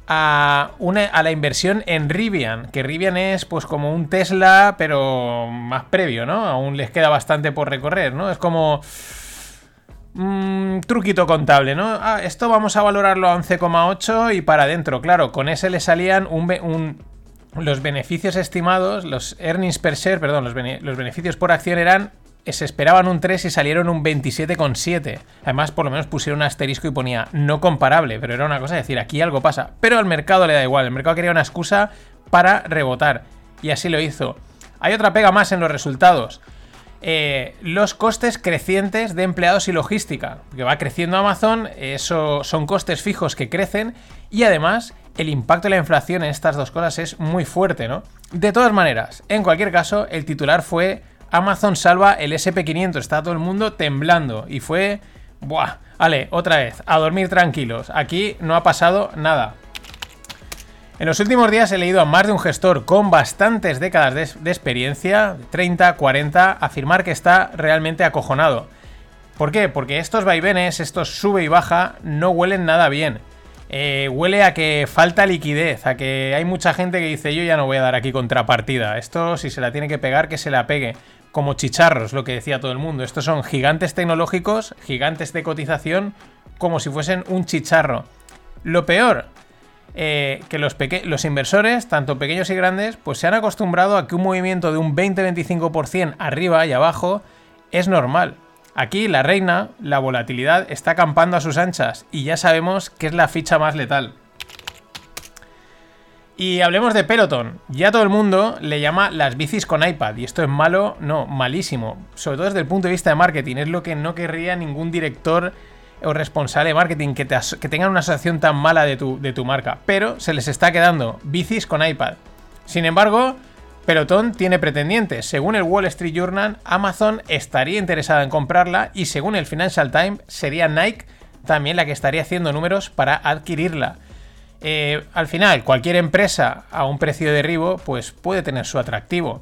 a, 0.08 0.72
una, 0.80 1.06
a 1.06 1.24
la 1.24 1.32
inversión 1.32 1.84
en 1.88 2.10
Rivian, 2.10 2.70
que 2.72 2.84
Rivian 2.84 3.18
es 3.18 3.46
pues 3.46 3.66
como 3.66 3.94
un 3.94 4.10
Tesla, 4.10 4.76
pero 4.78 5.48
más 5.50 5.86
previo, 5.86 6.26
¿no? 6.26 6.46
Aún 6.46 6.78
les 6.78 6.92
queda 6.92 7.10
bastante 7.10 7.52
por 7.52 7.70
recorrer, 7.70 8.14
¿no? 8.14 8.30
Es 8.30 8.38
como... 8.38 8.82
un 10.16 10.82
truquito 10.86 11.26
contable, 11.26 11.74
¿no? 11.76 11.98
Ah, 12.02 12.20
esto 12.22 12.50
vamos 12.50 12.76
a 12.76 12.84
valorarlo 12.84 13.30
a 13.30 13.38
11,8 13.38 14.36
y 14.36 14.42
para 14.42 14.64
adentro. 14.64 15.02
Claro, 15.02 15.32
con 15.32 15.50
ese 15.50 15.70
le 15.70 15.80
salían 15.80 16.28
un, 16.30 17.02
los 17.56 17.82
beneficios 17.82 18.36
estimados, 18.36 19.06
los 19.06 19.38
earnings 19.40 19.80
per 19.80 19.96
share, 19.96 20.20
perdón, 20.20 20.44
los, 20.44 20.54
los 20.82 20.98
beneficios 20.98 21.38
por 21.38 21.52
acción 21.52 21.80
eran 21.80 22.12
se 22.52 22.66
esperaban 22.66 23.08
un 23.08 23.22
3 23.22 23.46
y 23.46 23.50
salieron 23.50 23.88
un 23.88 24.04
27,7. 24.04 25.20
Además, 25.44 25.72
por 25.72 25.86
lo 25.86 25.92
menos 25.92 26.08
pusieron 26.08 26.40
un 26.40 26.44
asterisco 26.44 26.88
y 26.88 26.92
ponía 26.92 27.30
no 27.32 27.62
comparable, 27.62 28.20
pero 28.20 28.34
era 28.34 28.46
una 28.46 28.60
cosa 28.60 28.76
de 28.76 28.82
decir, 28.82 29.00
aquí 29.00 29.22
algo 29.22 29.42
pasa. 29.42 29.72
Pero 29.80 29.98
al 29.98 30.06
mercado 30.06 30.46
le 30.46 30.54
da 30.54 30.64
igual, 30.64 30.86
el 30.86 30.92
mercado 30.92 31.16
quería 31.16 31.32
una 31.32 31.42
excusa 31.42 31.92
para 32.30 32.62
rebotar. 32.62 33.24
Y 33.62 33.72
así 33.72 33.88
lo 33.88 34.02
hizo. 34.02 34.36
Hay 34.80 34.94
otra 34.94 35.14
pega 35.14 35.32
más 35.32 35.54
en 35.54 35.62
los 35.62 35.72
resultados. 35.72 36.42
Eh, 37.06 37.56
los 37.62 37.94
costes 37.94 38.38
crecientes 38.38 39.14
de 39.14 39.24
empleados 39.24 39.68
y 39.68 39.72
logística. 39.72 40.40
Que 40.56 40.64
va 40.64 40.78
creciendo 40.78 41.18
Amazon, 41.18 41.70
eso 41.78 42.44
son 42.44 42.66
costes 42.66 43.02
fijos 43.02 43.36
que 43.36 43.50
crecen 43.50 43.94
y 44.30 44.44
además 44.44 44.94
el 45.18 45.30
impacto 45.30 45.66
de 45.66 45.72
la 45.72 45.78
inflación 45.78 46.24
en 46.24 46.30
estas 46.30 46.56
dos 46.56 46.72
cosas 46.72 47.00
es 47.00 47.20
muy 47.20 47.46
fuerte, 47.46 47.88
¿no? 47.88 48.04
De 48.32 48.52
todas 48.52 48.74
maneras, 48.74 49.22
en 49.28 49.44
cualquier 49.44 49.72
caso, 49.72 50.08
el 50.08 50.26
titular 50.26 50.64
fue 50.64 51.04
Amazon 51.34 51.76
salva 51.76 52.14
el 52.14 52.32
SP500, 52.32 53.00
está 53.00 53.24
todo 53.24 53.34
el 53.34 53.40
mundo 53.40 53.74
temblando 53.74 54.46
y 54.48 54.60
fue... 54.60 55.02
Buah, 55.42 55.78
vale, 55.98 56.28
otra 56.30 56.58
vez, 56.58 56.84
a 56.86 57.00
dormir 57.00 57.28
tranquilos, 57.28 57.90
aquí 57.90 58.38
no 58.40 58.56
ha 58.56 58.62
pasado 58.62 59.10
nada. 59.16 59.56
En 61.00 61.08
los 61.08 61.20
últimos 61.20 61.50
días 61.50 61.72
he 61.72 61.80
leído 61.80 62.02
a 62.02 62.06
más 62.06 62.28
de 62.28 62.34
un 62.34 62.40
gestor 62.40 62.86
con 62.86 63.10
bastantes 63.10 63.80
décadas 63.80 64.14
de, 64.14 64.30
de, 64.42 64.52
experiencia, 64.52 65.38
30, 65.50 65.96
40, 65.96 66.52
afirmar 66.52 67.04
que 67.04 67.10
está 67.10 67.50
realmente 67.56 68.04
acojonado. 68.04 68.68
¿Por 69.36 69.52
qué? 69.52 69.70
Porque 69.70 69.98
estos 69.98 70.26
vaivenes, 70.26 70.80
estos 70.80 71.16
sube 71.16 71.44
y 71.44 71.48
baja, 71.48 71.96
no 72.04 72.30
huelen 72.30 72.66
nada 72.66 72.90
bien. 72.90 73.18
Eh, 73.70 74.10
huele 74.12 74.44
a 74.44 74.54
que 74.54 74.88
falta 74.92 75.26
liquidez, 75.26 75.88
a 75.88 75.96
que 75.96 76.34
hay 76.36 76.46
mucha 76.46 76.74
gente 76.74 77.00
que 77.00 77.08
dice 77.08 77.34
yo 77.34 77.44
ya 77.44 77.58
no 77.58 77.66
voy 77.66 77.78
a 77.78 77.82
dar 77.82 77.96
aquí 77.96 78.12
contrapartida. 78.12 78.98
Esto 78.98 79.38
si 79.38 79.50
se 79.50 79.62
la 79.62 79.72
tiene 79.72 79.88
que 79.88 79.98
pegar, 79.98 80.30
que 80.30 80.38
se 80.38 80.52
la 80.52 80.68
pegue. 80.68 80.96
Como 81.32 81.56
chicharros, 81.56 82.14
lo 82.14 82.24
que 82.24 82.34
decía 82.34 82.60
todo 82.60 82.72
el 82.72 82.78
mundo. 82.78 83.04
Estos 83.04 83.26
son 83.26 83.44
gigantes 83.44 83.96
tecnológicos, 83.96 84.76
gigantes 84.86 85.34
de 85.34 85.42
cotización, 85.42 86.14
como 86.60 86.80
si 86.80 86.92
fuesen 86.92 87.24
un 87.28 87.46
chicharro. 87.46 88.06
Lo 88.64 88.86
peor, 88.86 89.26
eh, 89.96 90.42
que 90.50 90.60
los, 90.60 90.76
los, 91.06 91.26
inversores, 91.26 91.88
tanto 91.88 92.20
pequeños 92.20 92.50
y 92.52 92.56
grandes, 92.56 92.98
pues 92.98 93.18
se 93.18 93.28
han 93.28 93.34
acostumbrado 93.34 93.98
a 93.98 94.08
que 94.08 94.16
un 94.16 94.24
movimiento 94.24 94.72
de 94.72 94.78
un 94.78 94.96
20-25% 94.96 96.16
arriba 96.20 96.66
y 96.66 96.74
abajo 96.74 97.24
es 97.72 97.88
normal. 97.88 98.36
Aquí 98.76 99.08
la 99.08 99.22
reina, 99.22 99.70
la 99.80 100.00
volatilidad, 100.00 100.72
está 100.72 100.92
acampando 100.92 101.38
a 101.38 101.42
sus 101.42 101.58
anchas 101.58 102.06
y 102.12 102.24
ya 102.24 102.38
sabemos 102.38 102.90
que 102.90 103.08
es 103.08 103.14
la 103.14 103.28
ficha 103.28 103.60
más 103.60 103.76
letal. 103.76 104.14
Y 106.36 106.62
hablemos 106.62 106.96
de 106.96 107.04
Peloton. 107.04 107.60
Ya 107.70 107.92
todo 107.92 108.02
el 108.02 108.10
mundo 108.10 108.58
le 108.60 108.80
llama 108.80 109.12
las 109.12 109.38
bicis 109.38 109.68
con 109.68 109.88
iPad. 109.88 110.18
Y 110.18 110.24
esto 110.24 110.42
es 110.42 110.50
malo, 110.50 110.98
no, 111.00 111.28
malísimo. 111.28 111.98
Sobre 112.16 112.38
todo 112.38 112.48
desde 112.48 112.60
el 112.60 112.66
punto 112.66 112.88
de 112.88 112.94
vista 112.94 113.12
de 113.12 113.16
marketing. 113.16 113.58
Es 113.58 113.68
lo 113.68 113.84
que 113.84 113.96
no 113.96 114.16
querría 114.16 114.56
ningún 114.56 114.90
director 114.90 115.54
o 116.04 116.12
responsable 116.12 116.70
de 116.70 116.74
marketing 116.74 117.14
que, 117.14 117.28
que 117.28 117.70
tengan 117.70 117.92
una 117.92 118.00
asociación 118.00 118.40
tan 118.40 118.56
mala 118.56 118.84
de 118.86 118.98
tu 118.98 119.46
marca. 119.46 119.78
Pero 119.86 120.20
se 120.20 120.34
les 120.34 120.48
está 120.48 120.72
quedando 120.72 121.20
bicis 121.24 121.68
con 121.68 121.86
iPad. 121.86 122.16
Sin 122.66 122.86
embargo, 122.86 123.36
Peloton 123.86 124.32
tiene 124.32 124.60
pretendientes. 124.60 125.26
Según 125.26 125.56
el 125.56 125.64
Wall 125.64 125.86
Street 125.86 126.14
Journal, 126.14 126.58
Amazon 126.64 127.22
estaría 127.28 127.80
interesada 127.80 128.24
en 128.24 128.30
comprarla 128.30 128.92
y 128.94 129.06
según 129.06 129.36
el 129.36 129.46
Financial 129.46 129.92
Times 129.92 130.22
sería 130.28 130.70
Nike 130.70 131.06
también 131.46 131.76
la 131.76 131.86
que 131.86 131.92
estaría 131.92 132.22
haciendo 132.22 132.54
números 132.54 132.90
para 132.90 133.16
adquirirla. 133.16 133.98
Eh, 134.62 135.04
al 135.14 135.28
final, 135.28 135.66
cualquier 135.66 135.98
empresa 135.98 136.64
a 136.72 136.86
un 136.86 136.98
precio 136.98 137.28
de 137.28 137.34
derribo 137.34 137.78
pues 137.78 138.12
puede 138.12 138.42
tener 138.42 138.66
su 138.66 138.80
atractivo. 138.80 139.42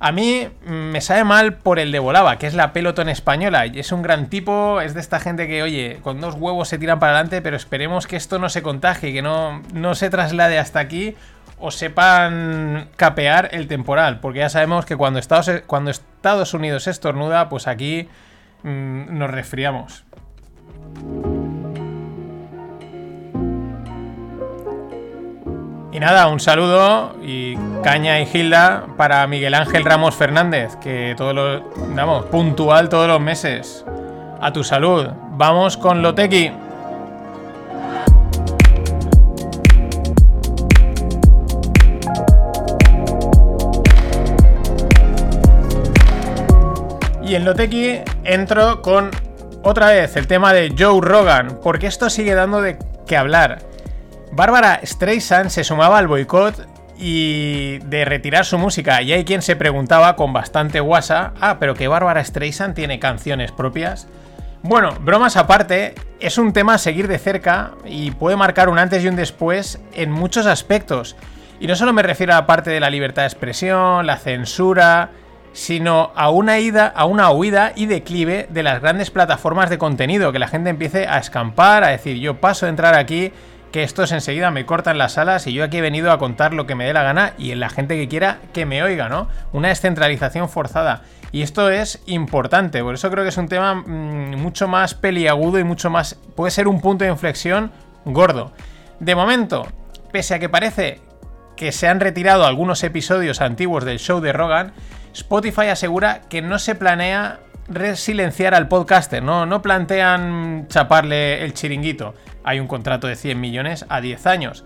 A 0.00 0.12
mí 0.12 0.48
mm, 0.66 0.70
me 0.70 1.00
sabe 1.02 1.24
mal 1.24 1.54
por 1.54 1.78
el 1.78 1.92
de 1.92 1.98
Volaba, 1.98 2.38
que 2.38 2.46
es 2.46 2.54
la 2.54 2.72
Peloton 2.72 3.10
española. 3.10 3.66
Es 3.66 3.92
un 3.92 4.02
gran 4.02 4.28
tipo, 4.28 4.80
es 4.80 4.94
de 4.94 5.00
esta 5.00 5.20
gente 5.20 5.46
que, 5.46 5.62
oye, 5.62 5.98
con 6.02 6.20
dos 6.20 6.34
huevos 6.34 6.68
se 6.68 6.78
tiran 6.78 6.98
para 6.98 7.12
adelante, 7.12 7.42
pero 7.42 7.56
esperemos 7.56 8.06
que 8.06 8.16
esto 8.16 8.38
no 8.38 8.48
se 8.48 8.62
contagie, 8.62 9.12
que 9.12 9.22
no, 9.22 9.62
no 9.74 9.94
se 9.94 10.08
traslade 10.08 10.58
hasta 10.58 10.80
aquí 10.80 11.14
o 11.58 11.70
sepan 11.70 12.88
capear 12.96 13.50
el 13.52 13.68
temporal, 13.68 14.20
porque 14.20 14.40
ya 14.40 14.48
sabemos 14.48 14.84
que 14.84 14.96
cuando 14.96 15.18
Estados, 15.18 15.50
cuando 15.66 15.90
Estados 15.90 16.54
Unidos 16.54 16.86
estornuda, 16.86 17.48
pues 17.48 17.66
aquí 17.66 18.08
mm, 18.62 19.18
nos 19.18 19.30
resfriamos. 19.30 20.04
Y 25.94 26.00
nada, 26.00 26.26
un 26.26 26.40
saludo 26.40 27.14
y 27.22 27.56
caña 27.84 28.18
y 28.18 28.26
gilda 28.26 28.86
para 28.96 29.24
Miguel 29.28 29.54
Ángel 29.54 29.84
Ramos 29.84 30.16
Fernández, 30.16 30.74
que 30.82 31.14
todo 31.16 31.32
lo, 31.32 31.70
vamos, 31.94 32.24
puntual 32.26 32.88
todos 32.88 33.06
los 33.06 33.20
meses. 33.20 33.84
A 34.40 34.52
tu 34.52 34.64
salud. 34.64 35.06
Vamos 35.36 35.76
con 35.76 36.02
Lotequi. 36.02 36.63
Y 47.34 47.36
en 47.36 47.44
Lotequi 47.44 48.00
entro 48.22 48.80
con 48.80 49.10
otra 49.64 49.88
vez 49.88 50.14
el 50.14 50.28
tema 50.28 50.52
de 50.52 50.72
Joe 50.78 51.00
Rogan, 51.00 51.58
porque 51.64 51.88
esto 51.88 52.08
sigue 52.08 52.32
dando 52.36 52.62
de 52.62 52.78
qué 53.08 53.16
hablar. 53.16 53.58
Bárbara 54.30 54.78
Streisand 54.84 55.50
se 55.50 55.64
sumaba 55.64 55.98
al 55.98 56.06
boicot 56.06 56.68
y 56.96 57.78
de 57.78 58.04
retirar 58.04 58.44
su 58.44 58.56
música. 58.56 59.02
Y 59.02 59.12
hay 59.12 59.24
quien 59.24 59.42
se 59.42 59.56
preguntaba 59.56 60.14
con 60.14 60.32
bastante 60.32 60.78
guasa, 60.78 61.32
ah, 61.40 61.56
pero 61.58 61.74
que 61.74 61.88
Bárbara 61.88 62.24
Streisand 62.24 62.76
tiene 62.76 63.00
canciones 63.00 63.50
propias. 63.50 64.06
Bueno, 64.62 64.92
bromas 65.00 65.36
aparte, 65.36 65.96
es 66.20 66.38
un 66.38 66.52
tema 66.52 66.74
a 66.74 66.78
seguir 66.78 67.08
de 67.08 67.18
cerca 67.18 67.72
y 67.84 68.12
puede 68.12 68.36
marcar 68.36 68.68
un 68.68 68.78
antes 68.78 69.02
y 69.02 69.08
un 69.08 69.16
después 69.16 69.80
en 69.92 70.12
muchos 70.12 70.46
aspectos. 70.46 71.16
Y 71.58 71.66
no 71.66 71.74
solo 71.74 71.92
me 71.92 72.04
refiero 72.04 72.32
a 72.32 72.36
la 72.36 72.46
parte 72.46 72.70
de 72.70 72.78
la 72.78 72.90
libertad 72.90 73.22
de 73.22 73.28
expresión, 73.28 74.06
la 74.06 74.18
censura, 74.18 75.10
sino 75.54 76.10
a 76.16 76.30
una 76.30 76.58
ida, 76.58 76.88
a 76.88 77.06
una 77.06 77.30
huida 77.30 77.72
y 77.74 77.86
declive 77.86 78.48
de 78.50 78.62
las 78.62 78.82
grandes 78.82 79.10
plataformas 79.10 79.70
de 79.70 79.78
contenido, 79.78 80.32
que 80.32 80.40
la 80.40 80.48
gente 80.48 80.68
empiece 80.68 81.06
a 81.06 81.18
escampar, 81.18 81.84
a 81.84 81.88
decir, 81.88 82.18
yo 82.18 82.40
paso 82.40 82.66
de 82.66 82.70
entrar 82.70 82.94
aquí, 82.94 83.32
que 83.72 83.84
estos 83.84 84.12
enseguida 84.12 84.50
me 84.50 84.66
cortan 84.66 84.98
las 84.98 85.16
alas 85.16 85.46
y 85.46 85.52
yo 85.52 85.64
aquí 85.64 85.78
he 85.78 85.80
venido 85.80 86.12
a 86.12 86.18
contar 86.18 86.54
lo 86.54 86.66
que 86.66 86.74
me 86.74 86.84
dé 86.84 86.92
la 86.92 87.02
gana 87.02 87.34
y 87.38 87.54
la 87.54 87.70
gente 87.70 87.96
que 87.96 88.08
quiera 88.08 88.38
que 88.52 88.66
me 88.66 88.82
oiga, 88.82 89.08
¿no? 89.08 89.28
Una 89.52 89.68
descentralización 89.68 90.48
forzada. 90.48 91.02
Y 91.30 91.42
esto 91.42 91.70
es 91.70 92.02
importante, 92.06 92.82
por 92.82 92.94
eso 92.94 93.10
creo 93.10 93.24
que 93.24 93.30
es 93.30 93.36
un 93.36 93.48
tema 93.48 93.74
mm, 93.74 94.36
mucho 94.36 94.68
más 94.68 94.94
peliagudo 94.94 95.58
y 95.58 95.64
mucho 95.64 95.88
más... 95.88 96.14
puede 96.36 96.50
ser 96.50 96.68
un 96.68 96.80
punto 96.80 97.04
de 97.04 97.10
inflexión 97.10 97.72
gordo. 98.04 98.52
De 99.00 99.14
momento, 99.14 99.66
pese 100.12 100.34
a 100.34 100.38
que 100.38 100.48
parece 100.48 101.00
que 101.56 101.72
se 101.72 101.88
han 101.88 102.00
retirado 102.00 102.46
algunos 102.46 102.82
episodios 102.82 103.40
antiguos 103.40 103.84
del 103.84 103.98
show 103.98 104.20
de 104.20 104.32
Rogan, 104.32 104.72
Spotify 105.12 105.66
asegura 105.68 106.22
que 106.28 106.42
no 106.42 106.58
se 106.58 106.74
planea 106.74 107.40
resilenciar 107.68 108.54
al 108.54 108.68
podcaster, 108.68 109.22
¿no? 109.22 109.46
no 109.46 109.62
plantean 109.62 110.66
chaparle 110.68 111.44
el 111.44 111.54
chiringuito. 111.54 112.14
Hay 112.42 112.60
un 112.60 112.66
contrato 112.66 113.06
de 113.06 113.16
100 113.16 113.40
millones 113.40 113.86
a 113.88 114.00
10 114.00 114.26
años. 114.26 114.64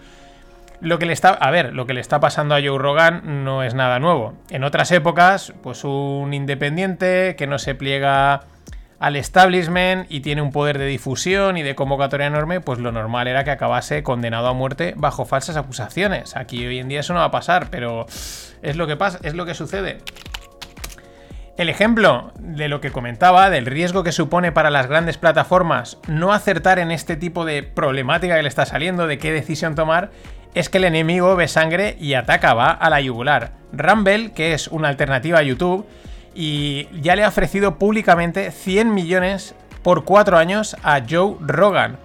Lo 0.80 0.98
que 0.98 1.06
le 1.06 1.12
está, 1.12 1.30
a 1.30 1.50
ver, 1.50 1.74
lo 1.74 1.86
que 1.86 1.94
le 1.94 2.00
está 2.00 2.20
pasando 2.20 2.54
a 2.54 2.60
Joe 2.60 2.78
Rogan 2.78 3.44
no 3.44 3.62
es 3.62 3.74
nada 3.74 3.98
nuevo. 3.98 4.34
En 4.48 4.62
otras 4.62 4.92
épocas, 4.92 5.52
pues 5.62 5.84
un 5.84 6.32
independiente 6.32 7.34
que 7.36 7.48
no 7.48 7.58
se 7.58 7.74
pliega 7.74 8.42
al 8.98 9.16
establishment 9.16 10.06
y 10.10 10.20
tiene 10.20 10.42
un 10.42 10.50
poder 10.50 10.78
de 10.78 10.86
difusión 10.86 11.56
y 11.56 11.62
de 11.62 11.74
convocatoria 11.74 12.26
enorme, 12.26 12.60
pues 12.60 12.78
lo 12.78 12.92
normal 12.92 13.28
era 13.28 13.44
que 13.44 13.50
acabase 13.50 14.02
condenado 14.02 14.48
a 14.48 14.52
muerte 14.52 14.94
bajo 14.96 15.24
falsas 15.24 15.56
acusaciones. 15.56 16.36
Aquí 16.36 16.66
hoy 16.66 16.78
en 16.78 16.88
día 16.88 17.00
eso 17.00 17.14
no 17.14 17.20
va 17.20 17.26
a 17.26 17.30
pasar, 17.30 17.68
pero 17.70 18.06
es 18.62 18.76
lo 18.76 18.86
que 18.86 18.96
pasa, 18.96 19.18
es 19.22 19.34
lo 19.34 19.46
que 19.46 19.54
sucede. 19.54 19.98
El 21.56 21.68
ejemplo 21.68 22.32
de 22.38 22.68
lo 22.68 22.80
que 22.80 22.92
comentaba, 22.92 23.50
del 23.50 23.66
riesgo 23.66 24.04
que 24.04 24.12
supone 24.12 24.52
para 24.52 24.70
las 24.70 24.86
grandes 24.86 25.18
plataformas 25.18 25.98
no 26.06 26.32
acertar 26.32 26.78
en 26.78 26.92
este 26.92 27.16
tipo 27.16 27.44
de 27.44 27.64
problemática 27.64 28.36
que 28.36 28.42
le 28.42 28.48
está 28.48 28.64
saliendo, 28.64 29.08
de 29.08 29.18
qué 29.18 29.32
decisión 29.32 29.74
tomar, 29.74 30.10
es 30.54 30.68
que 30.68 30.78
el 30.78 30.84
enemigo 30.84 31.34
ve 31.34 31.48
sangre 31.48 31.96
y 32.00 32.14
ataca, 32.14 32.54
va 32.54 32.70
a 32.70 32.90
la 32.90 33.00
yugular. 33.00 33.54
Rumble, 33.72 34.32
que 34.32 34.54
es 34.54 34.68
una 34.68 34.88
alternativa 34.88 35.38
a 35.38 35.42
YouTube, 35.42 35.84
y 36.40 36.86
ya 37.00 37.16
le 37.16 37.24
ha 37.24 37.28
ofrecido 37.28 37.78
públicamente 37.78 38.52
100 38.52 38.94
millones 38.94 39.56
por 39.82 40.04
4 40.04 40.38
años 40.38 40.76
a 40.84 41.00
Joe 41.00 41.34
Rogan 41.40 41.98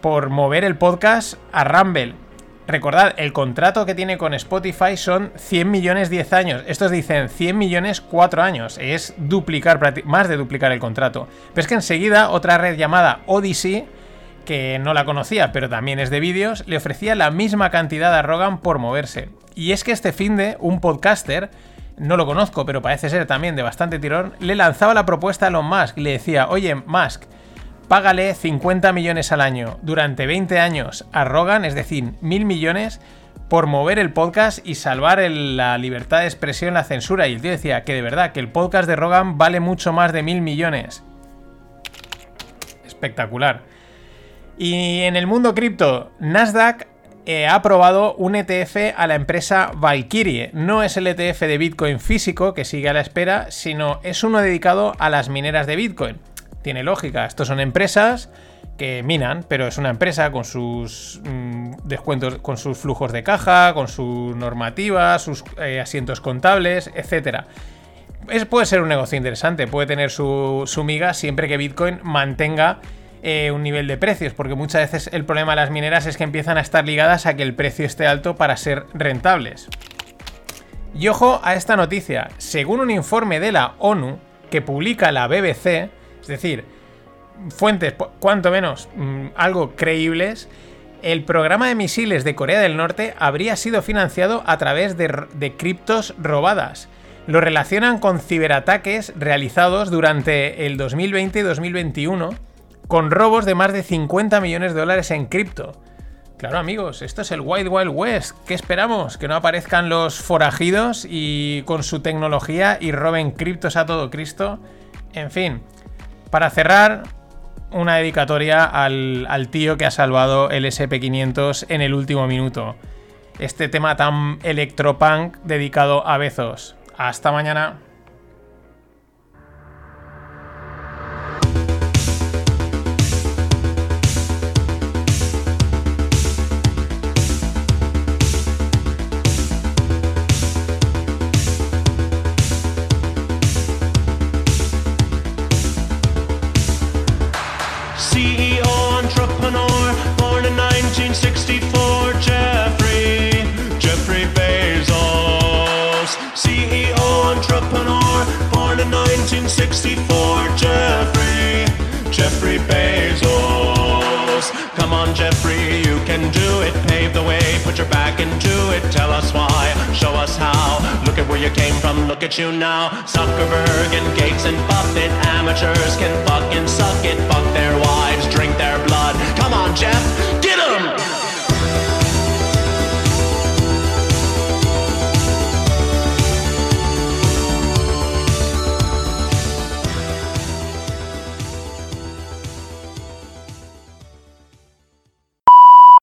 por 0.00 0.28
mover 0.28 0.64
el 0.64 0.76
podcast 0.76 1.34
a 1.52 1.62
Rumble. 1.62 2.16
Recordad, 2.66 3.14
el 3.16 3.32
contrato 3.32 3.86
que 3.86 3.94
tiene 3.94 4.18
con 4.18 4.34
Spotify 4.34 4.96
son 4.96 5.30
100 5.36 5.70
millones 5.70 6.10
10 6.10 6.32
años. 6.32 6.64
Estos 6.66 6.90
dicen 6.90 7.28
100 7.28 7.56
millones 7.56 8.00
4 8.00 8.42
años. 8.42 8.76
Es 8.80 9.14
duplicar, 9.18 10.04
más 10.04 10.28
de 10.28 10.36
duplicar 10.36 10.72
el 10.72 10.80
contrato. 10.80 11.28
Pero 11.54 11.60
es 11.62 11.68
que 11.68 11.74
enseguida 11.74 12.30
otra 12.30 12.58
red 12.58 12.76
llamada 12.76 13.20
Odyssey, 13.26 13.86
que 14.44 14.80
no 14.80 14.94
la 14.94 15.04
conocía, 15.04 15.52
pero 15.52 15.68
también 15.68 16.00
es 16.00 16.10
de 16.10 16.18
vídeos, 16.18 16.64
le 16.66 16.76
ofrecía 16.76 17.14
la 17.14 17.30
misma 17.30 17.70
cantidad 17.70 18.12
a 18.18 18.22
Rogan 18.22 18.58
por 18.62 18.80
moverse. 18.80 19.28
Y 19.54 19.70
es 19.70 19.84
que 19.84 19.92
este 19.92 20.10
fin 20.10 20.34
de 20.34 20.56
un 20.58 20.80
podcaster, 20.80 21.50
no 21.96 22.16
lo 22.16 22.26
conozco, 22.26 22.64
pero 22.64 22.82
parece 22.82 23.10
ser 23.10 23.26
también 23.26 23.56
de 23.56 23.62
bastante 23.62 23.98
tirón, 23.98 24.34
le 24.40 24.54
lanzaba 24.54 24.94
la 24.94 25.06
propuesta 25.06 25.46
a 25.46 25.48
Elon 25.48 25.66
Musk 25.66 25.98
y 25.98 26.02
le 26.02 26.12
decía, 26.12 26.48
oye, 26.48 26.74
Musk, 26.74 27.24
págale 27.88 28.34
50 28.34 28.92
millones 28.92 29.32
al 29.32 29.40
año 29.40 29.78
durante 29.82 30.26
20 30.26 30.58
años 30.58 31.06
a 31.12 31.24
Rogan, 31.24 31.64
es 31.64 31.74
decir, 31.74 32.12
mil 32.20 32.44
millones, 32.44 33.00
por 33.50 33.66
mover 33.66 33.98
el 33.98 34.12
podcast 34.12 34.64
y 34.64 34.76
salvar 34.76 35.18
la 35.28 35.76
libertad 35.76 36.20
de 36.20 36.26
expresión, 36.26 36.72
la 36.72 36.84
censura. 36.84 37.26
Y 37.26 37.34
el 37.34 37.42
tío 37.42 37.50
decía 37.50 37.82
que 37.82 37.94
de 37.94 38.00
verdad, 38.00 38.30
que 38.30 38.38
el 38.38 38.48
podcast 38.48 38.88
de 38.88 38.94
Rogan 38.94 39.38
vale 39.38 39.58
mucho 39.58 39.92
más 39.92 40.12
de 40.12 40.22
mil 40.22 40.40
millones. 40.40 41.02
Espectacular. 42.86 43.62
Y 44.56 45.00
en 45.00 45.16
el 45.16 45.26
mundo 45.26 45.52
cripto, 45.54 46.12
Nasdaq 46.20 46.86
eh, 47.30 47.46
ha 47.46 47.54
aprobado 47.54 48.14
un 48.14 48.34
ETF 48.34 48.94
a 48.96 49.06
la 49.06 49.14
empresa 49.14 49.70
Valkyrie. 49.74 50.50
No 50.52 50.82
es 50.82 50.96
el 50.96 51.06
ETF 51.06 51.40
de 51.40 51.58
Bitcoin 51.58 52.00
físico 52.00 52.54
que 52.54 52.64
sigue 52.64 52.88
a 52.88 52.92
la 52.92 53.00
espera, 53.00 53.50
sino 53.50 54.00
es 54.02 54.24
uno 54.24 54.40
dedicado 54.40 54.94
a 54.98 55.10
las 55.10 55.28
mineras 55.28 55.66
de 55.66 55.76
Bitcoin 55.76 56.18
tiene 56.62 56.82
lógica. 56.82 57.26
Estos 57.26 57.48
son 57.48 57.60
empresas 57.60 58.30
que 58.76 59.02
minan, 59.02 59.44
pero 59.46 59.66
es 59.66 59.78
una 59.78 59.90
empresa 59.90 60.30
con 60.32 60.44
sus 60.44 61.20
mm, 61.24 61.72
descuentos, 61.84 62.38
con 62.38 62.56
sus 62.56 62.78
flujos 62.78 63.12
de 63.12 63.22
caja, 63.22 63.74
con 63.74 63.88
su 63.88 64.34
normativa, 64.36 65.18
sus 65.18 65.44
eh, 65.58 65.80
asientos 65.80 66.20
contables, 66.20 66.90
etc. 66.94 67.44
Es, 68.28 68.46
puede 68.46 68.66
ser 68.66 68.80
un 68.80 68.88
negocio 68.88 69.16
interesante, 69.16 69.66
puede 69.66 69.86
tener 69.86 70.10
su, 70.10 70.64
su 70.66 70.84
miga 70.84 71.14
siempre 71.14 71.48
que 71.48 71.56
Bitcoin 71.56 72.00
mantenga 72.02 72.80
eh, 73.22 73.50
un 73.50 73.62
nivel 73.62 73.86
de 73.86 73.98
precios, 73.98 74.32
porque 74.32 74.54
muchas 74.54 74.90
veces 74.90 75.10
el 75.12 75.24
problema 75.24 75.52
de 75.52 75.56
las 75.56 75.70
mineras 75.70 76.06
es 76.06 76.16
que 76.16 76.24
empiezan 76.24 76.56
a 76.56 76.62
estar 76.62 76.86
ligadas 76.86 77.26
a 77.26 77.36
que 77.36 77.42
el 77.42 77.54
precio 77.54 77.84
esté 77.84 78.06
alto 78.06 78.36
para 78.36 78.56
ser 78.56 78.86
rentables. 78.94 79.68
Y 80.94 81.08
ojo 81.08 81.40
a 81.44 81.54
esta 81.54 81.76
noticia, 81.76 82.30
según 82.38 82.80
un 82.80 82.90
informe 82.90 83.38
de 83.38 83.52
la 83.52 83.74
ONU 83.78 84.18
que 84.50 84.62
publica 84.62 85.12
la 85.12 85.28
BBC, 85.28 85.90
es 86.20 86.26
decir, 86.26 86.64
fuentes 87.54 87.94
cuanto 88.18 88.50
menos 88.50 88.88
mm, 88.96 89.28
algo 89.36 89.76
creíbles, 89.76 90.48
el 91.02 91.24
programa 91.24 91.68
de 91.68 91.74
misiles 91.74 92.24
de 92.24 92.34
Corea 92.34 92.60
del 92.60 92.76
Norte 92.76 93.14
habría 93.18 93.56
sido 93.56 93.82
financiado 93.82 94.42
a 94.46 94.58
través 94.58 94.96
de, 94.96 95.26
de 95.34 95.56
criptos 95.56 96.14
robadas. 96.18 96.88
Lo 97.26 97.40
relacionan 97.40 97.98
con 97.98 98.18
ciberataques 98.18 99.12
realizados 99.16 99.90
durante 99.90 100.66
el 100.66 100.76
2020 100.76 101.38
y 101.38 101.42
2021 101.42 102.30
con 102.90 103.12
robos 103.12 103.44
de 103.44 103.54
más 103.54 103.72
de 103.72 103.84
50 103.84 104.40
millones 104.40 104.74
de 104.74 104.80
dólares 104.80 105.12
en 105.12 105.26
cripto. 105.26 105.80
Claro 106.36 106.58
amigos, 106.58 107.02
esto 107.02 107.22
es 107.22 107.30
el 107.30 107.40
Wild 107.40 107.68
Wild 107.70 107.92
West. 107.94 108.36
¿Qué 108.48 108.54
esperamos? 108.54 109.16
¿Que 109.16 109.28
no 109.28 109.36
aparezcan 109.36 109.88
los 109.88 110.20
forajidos 110.20 111.06
y 111.08 111.62
con 111.66 111.84
su 111.84 112.00
tecnología 112.00 112.78
y 112.80 112.90
roben 112.90 113.30
criptos 113.30 113.76
a 113.76 113.86
todo 113.86 114.10
Cristo? 114.10 114.58
En 115.12 115.30
fin, 115.30 115.62
para 116.30 116.50
cerrar, 116.50 117.04
una 117.70 117.94
dedicatoria 117.94 118.64
al, 118.64 119.48
tío 119.52 119.76
que 119.76 119.86
ha 119.86 119.92
salvado 119.92 120.50
el 120.50 120.64
SP500 120.64 121.66
en 121.68 121.82
el 121.82 121.94
último 121.94 122.26
minuto. 122.26 122.74
Este 123.38 123.68
tema 123.68 123.94
tan 123.94 124.40
electropunk 124.42 125.36
dedicado 125.44 126.04
a 126.08 126.18
Bezos. 126.18 126.74
Hasta 126.98 127.30
mañana. 127.30 127.78
Come 164.80 164.94
on, 164.94 165.14
Jeffrey, 165.14 165.60
you 165.84 166.00
can 166.08 166.32
do 166.32 166.62
it. 166.62 166.72
Pave 166.88 167.12
the 167.12 167.22
way, 167.22 167.60
put 167.62 167.76
your 167.76 167.86
back 167.88 168.18
into 168.18 168.54
it. 168.74 168.82
Tell 168.90 169.10
us 169.10 169.32
why, 169.34 169.74
show 169.92 170.12
us 170.14 170.38
how. 170.38 170.80
Look 171.04 171.18
at 171.18 171.28
where 171.28 171.38
you 171.38 171.50
came 171.50 171.74
from, 171.82 172.08
look 172.08 172.22
at 172.22 172.38
you 172.38 172.50
now. 172.50 172.88
Zuckerberg 173.04 173.92
and 173.92 174.18
Gates 174.18 174.46
and 174.46 174.56
Buffett, 174.68 175.10
amateurs 175.36 175.96
can 175.98 176.26
fucking 176.26 176.66
suck 176.66 177.04
it. 177.04 177.18
Fuck 177.28 177.44
their 177.52 177.78
wives, 177.78 178.26
drink 178.34 178.56
their 178.56 178.78
blood. 178.86 179.14
Come 179.36 179.52
on, 179.52 179.76
Jeff, 179.76 180.02
get 180.40 180.58
'em! 180.58 181.19